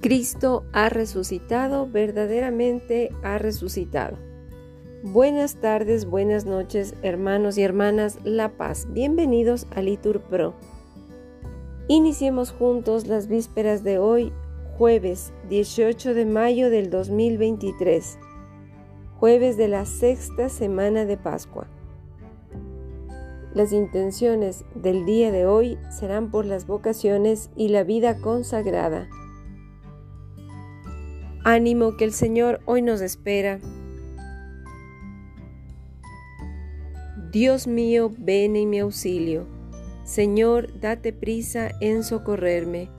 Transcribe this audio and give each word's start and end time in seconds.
Cristo 0.00 0.64
ha 0.72 0.88
resucitado, 0.90 1.88
verdaderamente 1.90 3.10
ha 3.24 3.36
resucitado. 3.38 4.16
Buenas 5.02 5.56
tardes, 5.56 6.04
buenas 6.04 6.44
noches, 6.46 6.94
hermanos 7.02 7.58
y 7.58 7.62
hermanas 7.62 8.20
La 8.22 8.50
Paz. 8.50 8.86
Bienvenidos 8.92 9.66
a 9.74 9.82
Litur 9.82 10.20
Pro. 10.20 10.54
Iniciemos 11.88 12.52
juntos 12.52 13.08
las 13.08 13.26
vísperas 13.26 13.82
de 13.82 13.98
hoy, 13.98 14.32
jueves 14.76 15.32
18 15.48 16.14
de 16.14 16.26
mayo 16.26 16.70
del 16.70 16.90
2023, 16.90 18.20
jueves 19.18 19.56
de 19.56 19.66
la 19.66 19.84
sexta 19.84 20.48
semana 20.48 21.06
de 21.06 21.16
Pascua. 21.16 21.66
Las 23.52 23.72
intenciones 23.72 24.64
del 24.76 25.04
día 25.04 25.32
de 25.32 25.46
hoy 25.46 25.76
serán 25.90 26.30
por 26.30 26.44
las 26.44 26.68
vocaciones 26.68 27.50
y 27.56 27.70
la 27.70 27.82
vida 27.82 28.20
consagrada 28.20 29.08
Ánimo 31.50 31.96
que 31.96 32.04
el 32.04 32.12
Señor 32.12 32.60
hoy 32.66 32.82
nos 32.82 33.00
espera. 33.00 33.58
Dios 37.32 37.66
mío, 37.66 38.12
ven 38.18 38.54
en 38.54 38.68
mi 38.68 38.80
auxilio. 38.80 39.46
Señor, 40.04 40.78
date 40.78 41.14
prisa 41.14 41.70
en 41.80 42.04
socorrerme. 42.04 42.90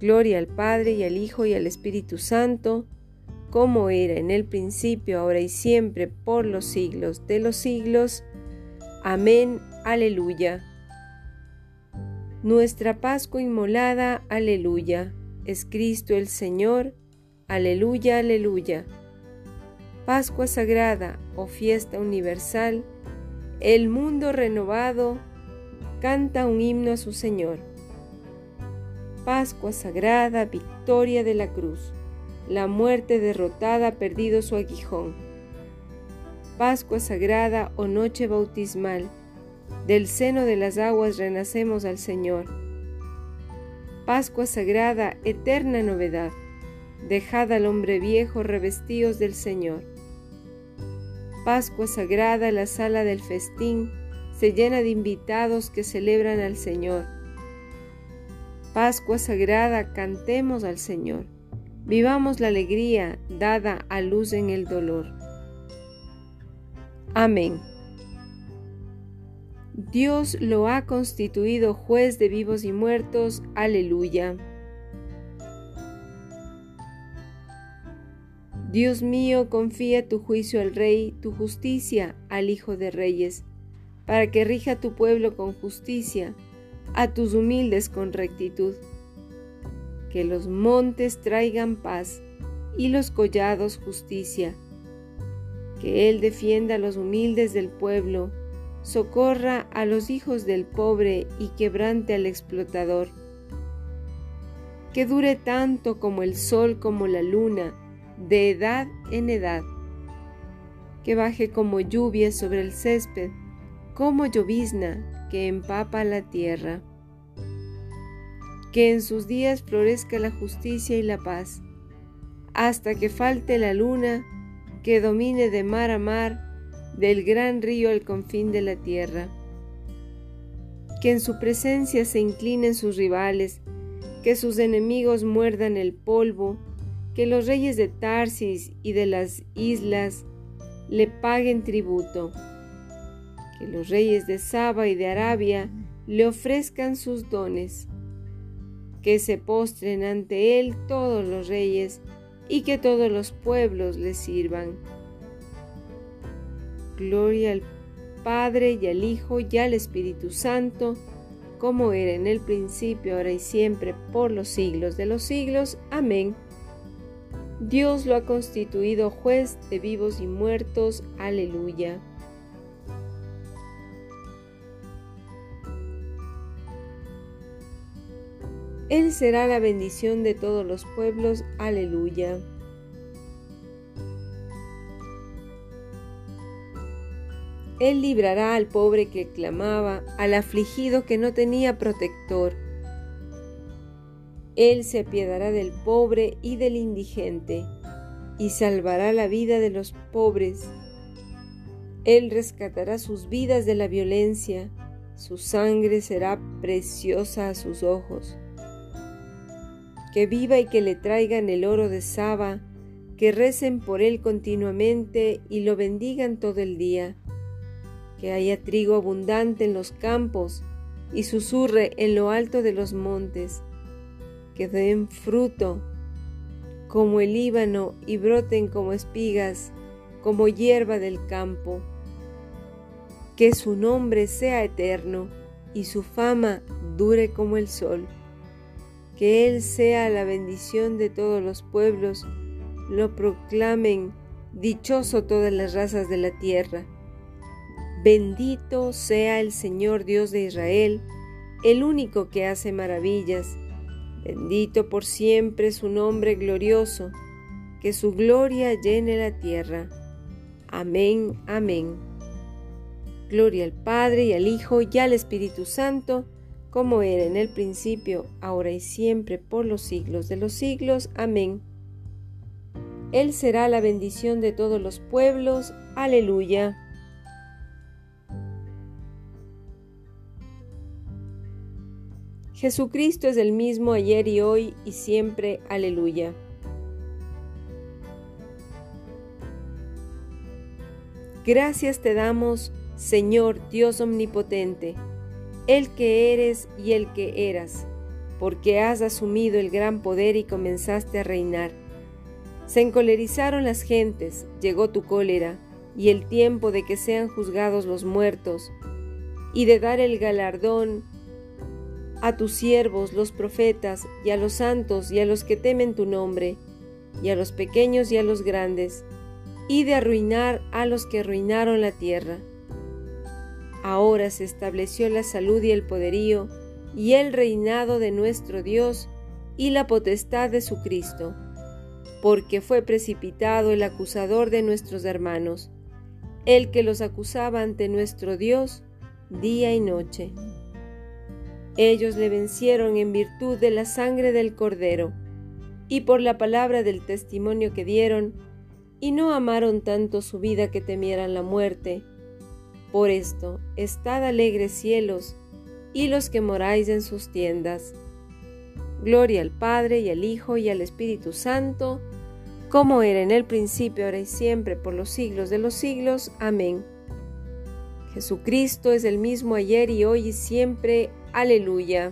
Gloria 0.00 0.38
al 0.38 0.46
Padre 0.46 0.92
y 0.92 1.04
al 1.04 1.18
Hijo 1.18 1.44
y 1.44 1.52
al 1.52 1.66
Espíritu 1.66 2.16
Santo, 2.16 2.86
como 3.50 3.90
era 3.90 4.14
en 4.14 4.30
el 4.30 4.46
principio, 4.46 5.20
ahora 5.20 5.40
y 5.40 5.50
siempre, 5.50 6.08
por 6.08 6.46
los 6.46 6.64
siglos 6.64 7.26
de 7.26 7.40
los 7.40 7.56
siglos. 7.56 8.24
Amén. 9.04 9.60
Aleluya. 9.84 10.64
Nuestra 12.42 13.02
Pascua 13.02 13.42
inmolada, 13.42 14.24
aleluya. 14.30 15.12
Es 15.44 15.66
Cristo 15.66 16.14
el 16.14 16.26
Señor 16.26 16.94
Aleluya, 17.50 18.18
aleluya. 18.18 18.84
Pascua 20.06 20.46
Sagrada 20.46 21.18
o 21.34 21.48
fiesta 21.48 21.98
universal, 21.98 22.84
el 23.58 23.88
mundo 23.88 24.30
renovado 24.30 25.18
canta 26.00 26.46
un 26.46 26.60
himno 26.60 26.92
a 26.92 26.96
su 26.96 27.12
Señor. 27.12 27.58
Pascua 29.24 29.72
Sagrada, 29.72 30.44
victoria 30.44 31.24
de 31.24 31.34
la 31.34 31.52
cruz, 31.52 31.92
la 32.48 32.68
muerte 32.68 33.18
derrotada 33.18 33.88
ha 33.88 33.92
perdido 33.96 34.42
su 34.42 34.54
aguijón. 34.54 35.16
Pascua 36.56 37.00
Sagrada 37.00 37.72
o 37.74 37.88
noche 37.88 38.28
bautismal, 38.28 39.10
del 39.88 40.06
seno 40.06 40.44
de 40.44 40.54
las 40.54 40.78
aguas 40.78 41.18
renacemos 41.18 41.84
al 41.84 41.98
Señor. 41.98 42.44
Pascua 44.06 44.46
Sagrada, 44.46 45.16
eterna 45.24 45.82
novedad 45.82 46.30
Dejad 47.08 47.52
al 47.52 47.66
hombre 47.66 47.98
viejo 47.98 48.42
revestidos 48.42 49.18
del 49.18 49.34
Señor. 49.34 49.82
Pascua 51.44 51.86
sagrada, 51.86 52.52
la 52.52 52.66
sala 52.66 53.04
del 53.04 53.20
festín 53.20 53.90
se 54.32 54.52
llena 54.52 54.78
de 54.78 54.90
invitados 54.90 55.70
que 55.70 55.84
celebran 55.84 56.40
al 56.40 56.56
Señor. 56.56 57.04
Pascua 58.74 59.18
sagrada, 59.18 59.92
cantemos 59.92 60.64
al 60.64 60.78
Señor. 60.78 61.26
Vivamos 61.84 62.40
la 62.40 62.48
alegría 62.48 63.18
dada 63.28 63.84
a 63.88 64.00
luz 64.00 64.32
en 64.32 64.50
el 64.50 64.66
dolor. 64.66 65.06
Amén. 67.14 67.60
Dios 69.90 70.36
lo 70.40 70.68
ha 70.68 70.86
constituido 70.86 71.74
juez 71.74 72.18
de 72.18 72.28
vivos 72.28 72.64
y 72.64 72.72
muertos. 72.72 73.42
Aleluya. 73.54 74.36
Dios 78.72 79.02
mío, 79.02 79.50
confía 79.50 80.08
tu 80.08 80.20
juicio 80.20 80.60
al 80.60 80.76
Rey, 80.76 81.12
tu 81.20 81.32
justicia 81.32 82.14
al 82.28 82.50
Hijo 82.50 82.76
de 82.76 82.92
Reyes, 82.92 83.42
para 84.06 84.30
que 84.30 84.44
rija 84.44 84.78
tu 84.78 84.92
pueblo 84.94 85.36
con 85.36 85.54
justicia, 85.54 86.36
a 86.94 87.12
tus 87.12 87.34
humildes 87.34 87.88
con 87.88 88.12
rectitud. 88.12 88.74
Que 90.12 90.22
los 90.22 90.46
montes 90.46 91.20
traigan 91.20 91.74
paz 91.74 92.22
y 92.76 92.88
los 92.88 93.10
collados 93.10 93.76
justicia. 93.76 94.54
Que 95.80 96.08
Él 96.08 96.20
defienda 96.20 96.76
a 96.76 96.78
los 96.78 96.96
humildes 96.96 97.52
del 97.52 97.70
pueblo, 97.70 98.30
socorra 98.82 99.66
a 99.72 99.84
los 99.84 100.10
hijos 100.10 100.46
del 100.46 100.64
pobre 100.64 101.26
y 101.40 101.48
quebrante 101.48 102.14
al 102.14 102.24
explotador. 102.24 103.08
Que 104.94 105.06
dure 105.06 105.34
tanto 105.34 105.98
como 105.98 106.22
el 106.22 106.36
sol 106.36 106.78
como 106.78 107.08
la 107.08 107.22
luna, 107.22 107.74
de 108.28 108.50
edad 108.50 108.86
en 109.10 109.30
edad, 109.30 109.62
que 111.04 111.14
baje 111.14 111.50
como 111.50 111.80
lluvia 111.80 112.32
sobre 112.32 112.60
el 112.60 112.72
césped, 112.72 113.30
como 113.94 114.26
llovizna 114.26 115.28
que 115.30 115.46
empapa 115.46 116.04
la 116.04 116.22
tierra. 116.22 116.82
Que 118.72 118.92
en 118.92 119.02
sus 119.02 119.26
días 119.26 119.62
florezca 119.62 120.18
la 120.18 120.30
justicia 120.30 120.96
y 120.96 121.02
la 121.02 121.18
paz, 121.18 121.62
hasta 122.54 122.94
que 122.94 123.08
falte 123.08 123.58
la 123.58 123.74
luna 123.74 124.24
que 124.82 125.00
domine 125.00 125.50
de 125.50 125.64
mar 125.64 125.90
a 125.90 125.98
mar, 125.98 126.40
del 126.96 127.24
gran 127.24 127.62
río 127.62 127.90
al 127.90 128.02
confín 128.02 128.52
de 128.52 128.62
la 128.62 128.76
tierra. 128.76 129.28
Que 131.00 131.12
en 131.12 131.20
su 131.20 131.38
presencia 131.38 132.04
se 132.04 132.20
inclinen 132.20 132.74
sus 132.74 132.96
rivales, 132.96 133.60
que 134.22 134.36
sus 134.36 134.58
enemigos 134.58 135.24
muerdan 135.24 135.76
el 135.76 135.94
polvo, 135.94 136.58
que 137.14 137.26
los 137.26 137.46
reyes 137.46 137.76
de 137.76 137.88
Tarsis 137.88 138.72
y 138.82 138.92
de 138.92 139.06
las 139.06 139.42
islas 139.54 140.24
le 140.88 141.06
paguen 141.06 141.62
tributo, 141.62 142.32
que 143.58 143.66
los 143.66 143.88
reyes 143.88 144.26
de 144.26 144.38
Saba 144.38 144.88
y 144.88 144.94
de 144.94 145.08
Arabia 145.08 145.70
le 146.06 146.26
ofrezcan 146.26 146.96
sus 146.96 147.28
dones, 147.30 147.88
que 149.02 149.18
se 149.18 149.38
postren 149.38 150.02
ante 150.02 150.60
él 150.60 150.74
todos 150.86 151.24
los 151.24 151.48
reyes 151.48 152.00
y 152.48 152.62
que 152.62 152.78
todos 152.78 153.10
los 153.10 153.32
pueblos 153.32 153.96
le 153.96 154.14
sirvan. 154.14 154.76
Gloria 156.96 157.52
al 157.52 157.62
Padre 158.24 158.78
y 158.80 158.86
al 158.88 159.04
Hijo 159.04 159.40
y 159.40 159.56
al 159.56 159.72
Espíritu 159.72 160.30
Santo, 160.30 160.96
como 161.58 161.92
era 161.92 162.12
en 162.12 162.26
el 162.26 162.40
principio, 162.40 163.16
ahora 163.16 163.32
y 163.32 163.38
siempre, 163.38 163.94
por 164.12 164.30
los 164.30 164.48
siglos 164.48 164.96
de 164.96 165.06
los 165.06 165.22
siglos. 165.22 165.78
Amén. 165.90 166.34
Dios 167.60 168.06
lo 168.06 168.16
ha 168.16 168.22
constituido 168.22 169.10
juez 169.10 169.58
de 169.68 169.78
vivos 169.78 170.20
y 170.20 170.26
muertos. 170.26 171.04
Aleluya. 171.18 172.00
Él 178.88 179.12
será 179.12 179.46
la 179.46 179.58
bendición 179.58 180.22
de 180.22 180.34
todos 180.34 180.66
los 180.66 180.86
pueblos. 180.96 181.44
Aleluya. 181.58 182.40
Él 187.78 188.00
librará 188.00 188.56
al 188.56 188.66
pobre 188.66 189.10
que 189.10 189.28
clamaba, 189.28 190.02
al 190.18 190.32
afligido 190.32 191.04
que 191.04 191.18
no 191.18 191.34
tenía 191.34 191.78
protector 191.78 192.54
él 194.60 194.84
se 194.84 194.98
apiadará 194.98 195.50
del 195.52 195.72
pobre 195.72 196.36
y 196.42 196.56
del 196.56 196.76
indigente, 196.76 197.64
y 198.38 198.50
salvará 198.50 199.10
la 199.10 199.26
vida 199.26 199.58
de 199.58 199.70
los 199.70 199.94
pobres. 200.12 200.68
Él 202.04 202.30
rescatará 202.30 202.98
sus 202.98 203.30
vidas 203.30 203.64
de 203.64 203.74
la 203.74 203.88
violencia, 203.88 204.70
su 205.16 205.38
sangre 205.38 206.02
será 206.02 206.38
preciosa 206.60 207.48
a 207.48 207.54
sus 207.54 207.82
ojos. 207.82 208.36
Que 210.12 210.26
viva 210.26 210.58
y 210.58 210.66
que 210.66 210.82
le 210.82 210.94
traigan 210.94 211.48
el 211.48 211.64
oro 211.64 211.88
de 211.88 212.02
Saba, 212.02 212.60
que 213.16 213.32
recen 213.32 213.80
por 213.80 214.02
él 214.02 214.20
continuamente 214.20 215.40
y 215.48 215.60
lo 215.60 215.74
bendigan 215.74 216.36
todo 216.36 216.60
el 216.60 216.76
día. 216.76 217.16
Que 218.18 218.32
haya 218.32 218.62
trigo 218.62 218.96
abundante 218.96 219.64
en 219.64 219.72
los 219.72 219.92
campos 219.92 220.62
y 221.14 221.22
susurre 221.22 221.92
en 221.96 222.14
lo 222.14 222.28
alto 222.28 222.60
de 222.60 222.74
los 222.74 222.92
montes 222.92 223.62
que 224.60 224.68
den 224.68 225.08
fruto 225.08 225.80
como 226.86 227.22
el 227.22 227.32
Líbano 227.32 227.94
y 228.04 228.18
broten 228.18 228.68
como 228.68 228.92
espigas, 228.92 229.72
como 230.20 230.48
hierba 230.48 230.98
del 230.98 231.24
campo. 231.28 231.80
Que 233.36 233.54
su 233.54 233.74
nombre 233.74 234.26
sea 234.26 234.62
eterno 234.62 235.28
y 235.72 235.84
su 235.84 236.02
fama 236.02 236.60
dure 236.98 237.30
como 237.30 237.56
el 237.56 237.68
sol. 237.68 238.06
Que 239.16 239.48
Él 239.48 239.62
sea 239.62 240.10
la 240.10 240.24
bendición 240.24 240.98
de 240.98 241.08
todos 241.08 241.42
los 241.42 241.62
pueblos, 241.62 242.26
lo 242.90 243.16
proclamen 243.16 244.12
dichoso 244.52 245.24
todas 245.24 245.54
las 245.54 245.72
razas 245.72 246.10
de 246.10 246.18
la 246.18 246.38
tierra. 246.38 246.84
Bendito 248.04 248.92
sea 248.92 249.40
el 249.40 249.52
Señor 249.52 250.04
Dios 250.04 250.30
de 250.30 250.42
Israel, 250.42 251.00
el 251.64 251.82
único 251.82 252.28
que 252.28 252.46
hace 252.46 252.72
maravillas 252.72 253.56
Bendito 254.24 254.88
por 254.88 255.04
siempre 255.04 255.72
su 255.72 255.88
nombre 255.88 256.34
glorioso, 256.34 257.10
que 257.80 257.92
su 257.92 258.12
gloria 258.12 258.74
llene 258.80 259.16
la 259.16 259.38
tierra. 259.38 259.88
Amén, 260.68 261.40
amén. 261.46 261.96
Gloria 263.28 263.64
al 263.64 263.72
Padre 263.72 264.24
y 264.24 264.32
al 264.32 264.46
Hijo 264.46 264.82
y 264.82 264.98
al 264.98 265.12
Espíritu 265.12 265.64
Santo, 265.64 266.26
como 266.70 267.02
era 267.02 267.24
en 267.24 267.36
el 267.36 267.48
principio, 267.48 268.26
ahora 268.40 268.70
y 268.70 268.80
siempre, 268.80 269.38
por 269.38 269.64
los 269.64 269.80
siglos 269.80 270.28
de 270.28 270.36
los 270.36 270.52
siglos. 270.52 271.10
Amén. 271.14 271.62
Él 273.12 273.32
será 273.32 273.68
la 273.68 273.80
bendición 273.80 274.40
de 274.40 274.52
todos 274.52 274.80
los 274.80 275.00
pueblos. 275.00 275.72
Aleluya. 275.96 276.76
Jesucristo 282.60 283.26
es 283.26 283.38
el 283.38 283.52
mismo 283.52 283.94
ayer 283.94 284.28
y 284.28 284.42
hoy 284.42 284.74
y 284.84 284.92
siempre. 284.92 285.60
Aleluya. 285.70 286.34
Gracias 291.46 292.00
te 292.00 292.12
damos, 292.12 292.70
Señor 292.96 293.66
Dios 293.70 294.02
Omnipotente, 294.02 294.94
el 295.68 295.88
que 295.94 296.34
eres 296.34 296.68
y 296.76 296.92
el 296.92 297.10
que 297.14 297.48
eras, 297.48 297.86
porque 298.38 298.80
has 298.80 299.00
asumido 299.00 299.58
el 299.58 299.70
gran 299.70 300.02
poder 300.02 300.36
y 300.36 300.44
comenzaste 300.44 301.20
a 301.20 301.24
reinar. 301.24 301.70
Se 302.66 302.82
encolerizaron 302.82 303.64
las 303.64 303.80
gentes, 303.80 304.44
llegó 304.60 304.90
tu 304.90 305.02
cólera, 305.02 305.58
y 305.96 306.10
el 306.10 306.26
tiempo 306.28 306.72
de 306.72 306.84
que 306.84 306.98
sean 306.98 307.28
juzgados 307.28 307.86
los 307.86 308.04
muertos, 308.04 308.70
y 309.54 309.64
de 309.64 309.80
dar 309.80 309.98
el 309.98 310.18
galardón 310.18 311.04
a 312.20 312.36
tus 312.36 312.52
siervos, 312.52 313.12
los 313.12 313.32
profetas, 313.32 314.06
y 314.24 314.30
a 314.30 314.36
los 314.36 314.54
santos, 314.54 315.10
y 315.10 315.20
a 315.20 315.26
los 315.26 315.44
que 315.44 315.56
temen 315.56 315.94
tu 315.94 316.06
nombre, 316.06 316.56
y 317.22 317.30
a 317.30 317.36
los 317.36 317.52
pequeños 317.52 318.12
y 318.12 318.18
a 318.18 318.22
los 318.22 318.42
grandes, 318.42 319.04
y 319.68 319.84
de 319.84 319.94
arruinar 319.94 320.60
a 320.72 320.86
los 320.86 321.06
que 321.06 321.20
arruinaron 321.20 321.80
la 321.80 321.92
tierra. 321.92 322.38
Ahora 323.82 324.30
se 324.30 324.44
estableció 324.44 325.08
la 325.08 325.22
salud 325.22 325.62
y 325.62 325.70
el 325.70 325.82
poderío, 325.86 326.48
y 326.94 327.14
el 327.14 327.32
reinado 327.32 327.98
de 327.98 328.10
nuestro 328.10 328.62
Dios, 328.62 329.08
y 329.56 329.70
la 329.70 329.86
potestad 329.86 330.50
de 330.50 330.60
su 330.60 330.82
Cristo, 330.82 331.34
porque 332.22 332.60
fue 332.60 332.82
precipitado 332.82 333.70
el 333.70 333.82
acusador 333.82 334.50
de 334.50 334.62
nuestros 334.62 335.04
hermanos, 335.04 335.70
el 336.46 336.70
que 336.70 336.82
los 336.82 337.00
acusaba 337.00 337.62
ante 337.62 337.88
nuestro 337.88 338.36
Dios 338.36 338.82
día 339.30 339.74
y 339.74 339.80
noche. 339.80 340.32
Ellos 341.82 342.16
le 342.16 342.28
vencieron 342.28 342.98
en 342.98 343.10
virtud 343.10 343.56
de 343.56 343.70
la 343.70 343.86
sangre 343.86 344.32
del 344.32 344.54
Cordero 344.54 345.14
y 345.88 346.02
por 346.02 346.20
la 346.20 346.36
palabra 346.36 346.82
del 346.82 347.00
testimonio 347.00 347.72
que 347.72 347.86
dieron, 347.86 348.34
y 349.00 349.12
no 349.12 349.32
amaron 349.32 349.80
tanto 349.80 350.20
su 350.20 350.40
vida 350.40 350.70
que 350.70 350.82
temieran 350.82 351.32
la 351.32 351.40
muerte. 351.40 352.02
Por 352.92 353.08
esto, 353.08 353.60
estad 353.76 354.22
alegres 354.24 354.72
cielos, 354.72 355.36
y 355.94 356.08
los 356.08 356.28
que 356.28 356.42
moráis 356.42 356.90
en 356.90 357.00
sus 357.00 357.32
tiendas. 357.32 357.94
Gloria 359.02 359.40
al 359.40 359.50
Padre 359.50 360.00
y 360.00 360.10
al 360.10 360.22
Hijo 360.22 360.58
y 360.58 360.68
al 360.68 360.82
Espíritu 360.82 361.32
Santo, 361.32 361.98
como 362.68 363.00
era 363.00 363.22
en 363.22 363.30
el 363.30 363.46
principio, 363.46 364.04
ahora 364.04 364.18
y 364.18 364.26
siempre, 364.26 364.76
por 364.76 364.92
los 364.92 365.08
siglos 365.08 365.48
de 365.48 365.56
los 365.56 365.72
siglos. 365.72 366.30
Amén. 366.40 366.84
Jesucristo 368.12 368.92
es 368.92 369.04
el 369.04 369.16
mismo 369.16 369.54
ayer 369.54 369.88
y 369.88 370.04
hoy 370.04 370.28
y 370.28 370.32
siempre. 370.34 371.08
Aleluya. 371.32 372.10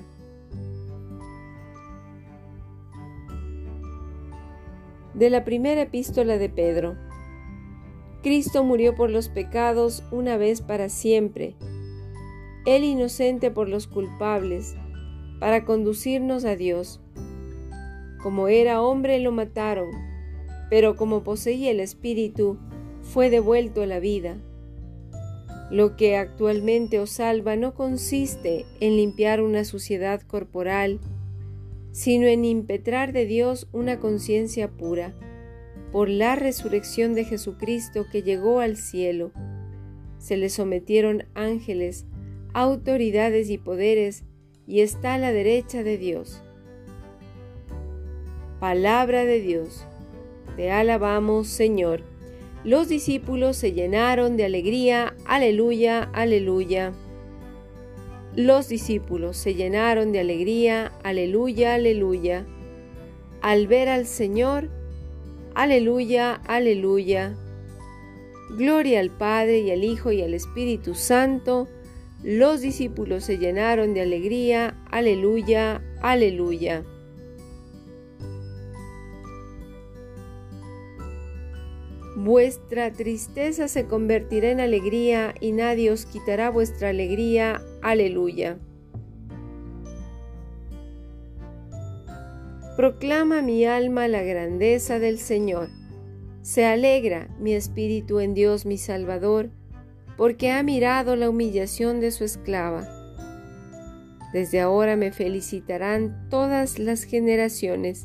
De 5.12 5.28
la 5.28 5.44
primera 5.44 5.82
epístola 5.82 6.38
de 6.38 6.48
Pedro. 6.48 6.96
Cristo 8.22 8.62
murió 8.62 8.94
por 8.94 9.10
los 9.10 9.28
pecados 9.28 10.04
una 10.12 10.36
vez 10.36 10.62
para 10.62 10.88
siempre, 10.88 11.56
el 12.64 12.84
inocente 12.84 13.50
por 13.50 13.68
los 13.68 13.88
culpables, 13.88 14.76
para 15.40 15.64
conducirnos 15.64 16.44
a 16.44 16.54
Dios. 16.54 17.00
Como 18.22 18.46
era 18.46 18.82
hombre 18.82 19.18
lo 19.18 19.32
mataron, 19.32 19.88
pero 20.70 20.94
como 20.94 21.24
poseía 21.24 21.72
el 21.72 21.80
Espíritu, 21.80 22.56
fue 23.02 23.30
devuelto 23.30 23.82
a 23.82 23.86
la 23.86 23.98
vida. 23.98 24.36
Lo 25.70 25.96
que 25.96 26.16
actualmente 26.16 26.98
os 26.98 27.10
salva 27.10 27.56
no 27.56 27.74
consiste 27.74 28.64
en 28.80 28.96
limpiar 28.96 29.42
una 29.42 29.64
suciedad 29.64 30.22
corporal, 30.22 30.98
sino 31.92 32.26
en 32.26 32.44
impetrar 32.44 33.12
de 33.12 33.26
Dios 33.26 33.68
una 33.72 33.98
conciencia 33.98 34.68
pura, 34.68 35.12
por 35.92 36.08
la 36.08 36.36
resurrección 36.36 37.14
de 37.14 37.24
Jesucristo 37.24 38.06
que 38.10 38.22
llegó 38.22 38.60
al 38.60 38.76
cielo. 38.76 39.32
Se 40.18 40.36
le 40.36 40.48
sometieron 40.48 41.24
ángeles, 41.34 42.06
autoridades 42.54 43.50
y 43.50 43.58
poderes, 43.58 44.24
y 44.66 44.80
está 44.80 45.14
a 45.14 45.18
la 45.18 45.32
derecha 45.32 45.82
de 45.82 45.98
Dios. 45.98 46.42
Palabra 48.60 49.24
de 49.24 49.40
Dios. 49.40 49.86
Te 50.56 50.70
alabamos, 50.70 51.46
Señor. 51.46 52.02
Los 52.68 52.90
discípulos 52.90 53.56
se 53.56 53.72
llenaron 53.72 54.36
de 54.36 54.44
alegría, 54.44 55.16
aleluya, 55.24 56.10
aleluya. 56.12 56.92
Los 58.36 58.68
discípulos 58.68 59.38
se 59.38 59.54
llenaron 59.54 60.12
de 60.12 60.20
alegría, 60.20 60.92
aleluya, 61.02 61.72
aleluya. 61.72 62.44
Al 63.40 63.68
ver 63.68 63.88
al 63.88 64.04
Señor, 64.04 64.68
aleluya, 65.54 66.42
aleluya. 66.46 67.38
Gloria 68.50 69.00
al 69.00 69.16
Padre 69.16 69.60
y 69.60 69.70
al 69.70 69.82
Hijo 69.82 70.12
y 70.12 70.20
al 70.20 70.34
Espíritu 70.34 70.94
Santo. 70.94 71.68
Los 72.22 72.60
discípulos 72.60 73.24
se 73.24 73.38
llenaron 73.38 73.94
de 73.94 74.02
alegría, 74.02 74.76
aleluya, 74.90 75.80
aleluya. 76.02 76.84
Vuestra 82.28 82.92
tristeza 82.92 83.68
se 83.68 83.86
convertirá 83.86 84.50
en 84.50 84.60
alegría 84.60 85.34
y 85.40 85.52
nadie 85.52 85.90
os 85.90 86.04
quitará 86.04 86.50
vuestra 86.50 86.90
alegría. 86.90 87.62
Aleluya. 87.80 88.58
Proclama 92.76 93.40
mi 93.40 93.64
alma 93.64 94.08
la 94.08 94.22
grandeza 94.22 94.98
del 94.98 95.16
Señor. 95.18 95.70
Se 96.42 96.66
alegra 96.66 97.34
mi 97.40 97.54
espíritu 97.54 98.20
en 98.20 98.34
Dios 98.34 98.66
mi 98.66 98.76
Salvador, 98.76 99.48
porque 100.18 100.50
ha 100.50 100.62
mirado 100.62 101.16
la 101.16 101.30
humillación 101.30 101.98
de 101.98 102.10
su 102.10 102.24
esclava. 102.24 102.86
Desde 104.34 104.60
ahora 104.60 104.96
me 104.96 105.12
felicitarán 105.12 106.28
todas 106.28 106.78
las 106.78 107.04
generaciones 107.04 108.04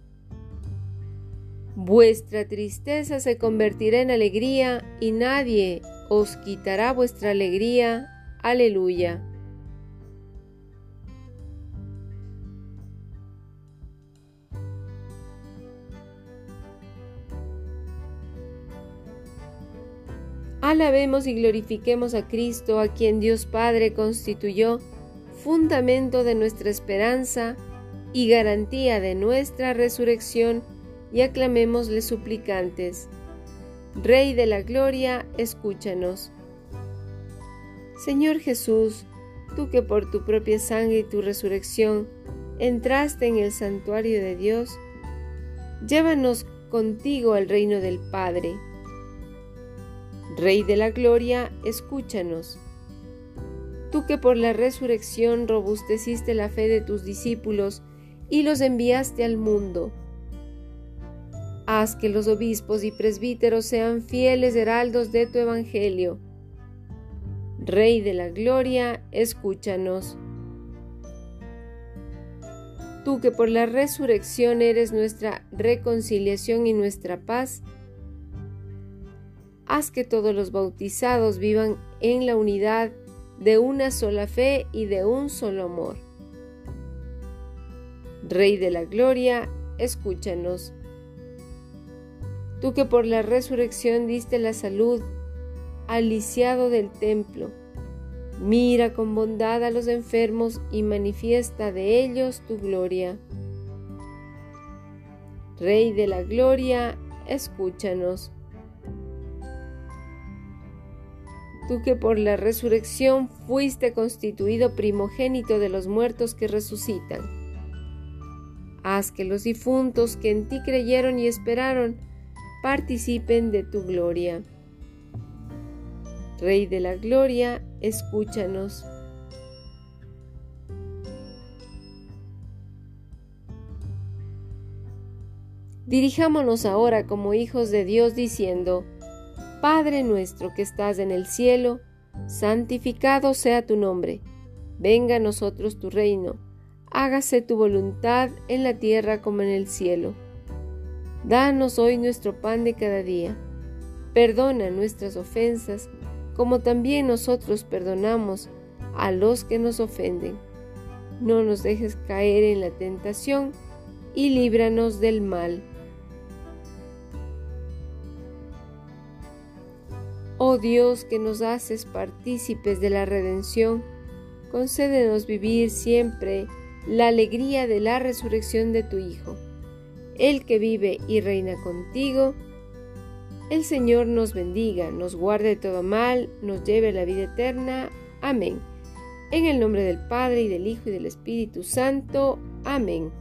Vuestra 1.83 2.47
tristeza 2.47 3.19
se 3.19 3.39
convertirá 3.39 4.01
en 4.01 4.11
alegría 4.11 4.85
y 4.99 5.11
nadie 5.11 5.81
os 6.09 6.37
quitará 6.37 6.93
vuestra 6.93 7.31
alegría. 7.31 8.07
Aleluya. 8.43 9.19
Alabemos 20.61 21.25
y 21.25 21.33
glorifiquemos 21.33 22.13
a 22.13 22.27
Cristo, 22.27 22.79
a 22.79 22.89
quien 22.89 23.19
Dios 23.19 23.47
Padre 23.47 23.93
constituyó 23.93 24.79
fundamento 25.43 26.23
de 26.23 26.35
nuestra 26.35 26.69
esperanza 26.69 27.55
y 28.13 28.29
garantía 28.29 28.99
de 28.99 29.15
nuestra 29.15 29.73
resurrección, 29.73 30.61
y 31.11 31.21
aclamémosle 31.21 32.01
suplicantes. 32.01 33.09
Rey 34.03 34.33
de 34.33 34.45
la 34.45 34.61
Gloria, 34.61 35.25
escúchanos. 35.37 36.31
Señor 38.05 38.39
Jesús, 38.39 39.05
tú 39.55 39.69
que 39.69 39.81
por 39.81 40.09
tu 40.09 40.23
propia 40.23 40.59
sangre 40.59 40.99
y 40.99 41.03
tu 41.03 41.21
resurrección 41.21 42.07
entraste 42.59 43.27
en 43.27 43.37
el 43.37 43.51
santuario 43.51 44.21
de 44.21 44.35
Dios, 44.35 44.77
llévanos 45.85 46.45
contigo 46.69 47.33
al 47.33 47.49
reino 47.49 47.79
del 47.79 47.99
Padre. 48.11 48.55
Rey 50.37 50.63
de 50.63 50.77
la 50.77 50.91
Gloria, 50.91 51.51
escúchanos. 51.65 52.57
Tú 53.91 54.05
que 54.05 54.17
por 54.17 54.37
la 54.37 54.53
resurrección 54.53 55.47
robusteciste 55.49 56.33
la 56.33 56.49
fe 56.49 56.69
de 56.69 56.79
tus 56.79 57.03
discípulos 57.03 57.83
y 58.29 58.43
los 58.43 58.61
enviaste 58.61 59.25
al 59.25 59.35
mundo, 59.35 59.91
haz 61.81 61.95
que 61.95 62.09
los 62.09 62.27
obispos 62.27 62.83
y 62.83 62.91
presbíteros 62.91 63.65
sean 63.65 64.03
fieles 64.03 64.55
heraldos 64.55 65.11
de 65.11 65.25
tu 65.25 65.39
Evangelio. 65.39 66.19
Rey 67.59 68.01
de 68.01 68.13
la 68.13 68.29
Gloria, 68.29 69.03
escúchanos. 69.11 70.15
Tú 73.03 73.19
que 73.19 73.31
por 73.31 73.49
la 73.49 73.65
resurrección 73.65 74.61
eres 74.61 74.91
nuestra 74.91 75.47
reconciliación 75.51 76.67
y 76.67 76.73
nuestra 76.73 77.19
paz, 77.19 77.63
haz 79.65 79.89
que 79.89 80.03
todos 80.03 80.35
los 80.35 80.51
bautizados 80.51 81.39
vivan 81.39 81.77
en 81.99 82.27
la 82.27 82.35
unidad 82.35 82.91
de 83.39 83.57
una 83.57 83.89
sola 83.89 84.27
fe 84.27 84.67
y 84.71 84.85
de 84.85 85.03
un 85.03 85.31
solo 85.31 85.63
amor. 85.63 85.95
Rey 88.29 88.57
de 88.57 88.69
la 88.69 88.85
Gloria, 88.85 89.49
escúchanos. 89.79 90.75
Tú 92.61 92.73
que 92.73 92.85
por 92.85 93.05
la 93.05 93.21
resurrección 93.21 94.07
diste 94.07 94.39
la 94.39 94.53
salud 94.53 95.01
al 95.87 96.09
lisiado 96.09 96.69
del 96.69 96.89
templo, 96.91 97.51
mira 98.39 98.93
con 98.93 99.13
bondad 99.15 99.63
a 99.63 99.71
los 99.71 99.87
enfermos 99.87 100.61
y 100.71 100.83
manifiesta 100.83 101.71
de 101.71 102.03
ellos 102.03 102.41
tu 102.47 102.57
gloria. 102.57 103.17
Rey 105.59 105.91
de 105.91 106.07
la 106.07 106.23
Gloria, 106.23 106.97
escúchanos. 107.27 108.31
tú 111.71 111.81
que 111.81 111.95
por 111.95 112.19
la 112.19 112.35
resurrección 112.35 113.29
fuiste 113.47 113.93
constituido 113.93 114.75
primogénito 114.75 115.57
de 115.57 115.69
los 115.69 115.87
muertos 115.87 116.35
que 116.35 116.49
resucitan. 116.49 117.21
Haz 118.83 119.13
que 119.13 119.23
los 119.23 119.43
difuntos 119.43 120.17
que 120.17 120.31
en 120.31 120.49
ti 120.49 120.59
creyeron 120.65 121.17
y 121.17 121.27
esperaron 121.27 121.95
participen 122.61 123.51
de 123.51 123.63
tu 123.63 123.83
gloria. 123.83 124.43
Rey 126.39 126.65
de 126.65 126.79
la 126.79 126.95
Gloria, 126.95 127.63
escúchanos. 127.81 128.85
Dirijámonos 135.85 136.65
ahora 136.65 137.05
como 137.05 137.33
hijos 137.33 137.69
de 137.69 137.83
Dios 137.83 138.15
diciendo, 138.15 138.85
Padre 139.61 140.03
nuestro 140.03 140.53
que 140.53 140.61
estás 140.61 140.99
en 140.99 141.11
el 141.11 141.25
cielo, 141.25 141.79
santificado 142.27 143.33
sea 143.33 143.65
tu 143.65 143.75
nombre. 143.75 144.21
Venga 144.79 145.17
a 145.17 145.19
nosotros 145.19 145.79
tu 145.79 145.89
reino. 145.89 146.37
Hágase 146.89 147.41
tu 147.41 147.57
voluntad 147.57 148.29
en 148.47 148.63
la 148.63 148.79
tierra 148.79 149.21
como 149.21 149.41
en 149.41 149.49
el 149.49 149.67
cielo. 149.67 150.15
Danos 151.23 151.77
hoy 151.77 151.97
nuestro 151.97 152.41
pan 152.41 152.63
de 152.63 152.73
cada 152.73 153.03
día. 153.03 153.37
Perdona 154.13 154.71
nuestras 154.71 155.15
ofensas, 155.15 155.87
como 156.35 156.59
también 156.59 157.05
nosotros 157.05 157.63
perdonamos 157.63 158.49
a 158.95 159.11
los 159.11 159.43
que 159.43 159.59
nos 159.59 159.79
ofenden. 159.79 160.35
No 161.21 161.43
nos 161.43 161.61
dejes 161.61 161.95
caer 162.07 162.43
en 162.43 162.61
la 162.61 162.71
tentación 162.71 163.51
y 164.15 164.31
líbranos 164.31 164.99
del 164.99 165.21
mal. 165.21 165.61
Oh 170.39 170.57
Dios 170.57 171.05
que 171.05 171.19
nos 171.19 171.43
haces 171.43 171.85
partícipes 171.85 172.81
de 172.81 172.89
la 172.89 173.05
redención, 173.05 173.83
concédenos 174.51 175.27
vivir 175.27 175.69
siempre 175.69 176.47
la 176.87 177.09
alegría 177.09 177.67
de 177.67 177.79
la 177.79 177.99
resurrección 177.99 178.73
de 178.73 178.81
tu 178.81 178.97
Hijo, 178.97 179.35
el 180.21 180.45
que 180.45 180.59
vive 180.59 180.99
y 181.07 181.19
reina 181.19 181.55
contigo. 181.63 182.35
El 183.49 183.63
Señor 183.63 184.05
nos 184.05 184.33
bendiga, 184.33 184.91
nos 184.91 185.15
guarde 185.15 185.49
de 185.49 185.55
todo 185.55 185.81
mal, 185.83 186.29
nos 186.43 186.63
lleve 186.63 186.89
a 186.89 186.93
la 186.93 187.05
vida 187.05 187.23
eterna. 187.23 187.89
Amén. 188.21 188.61
En 189.31 189.45
el 189.45 189.59
nombre 189.59 189.81
del 189.81 189.97
Padre 190.07 190.43
y 190.43 190.47
del 190.47 190.67
Hijo 190.67 190.83
y 190.85 190.91
del 190.91 191.07
Espíritu 191.07 191.63
Santo. 191.63 192.37
Amén. 192.63 193.11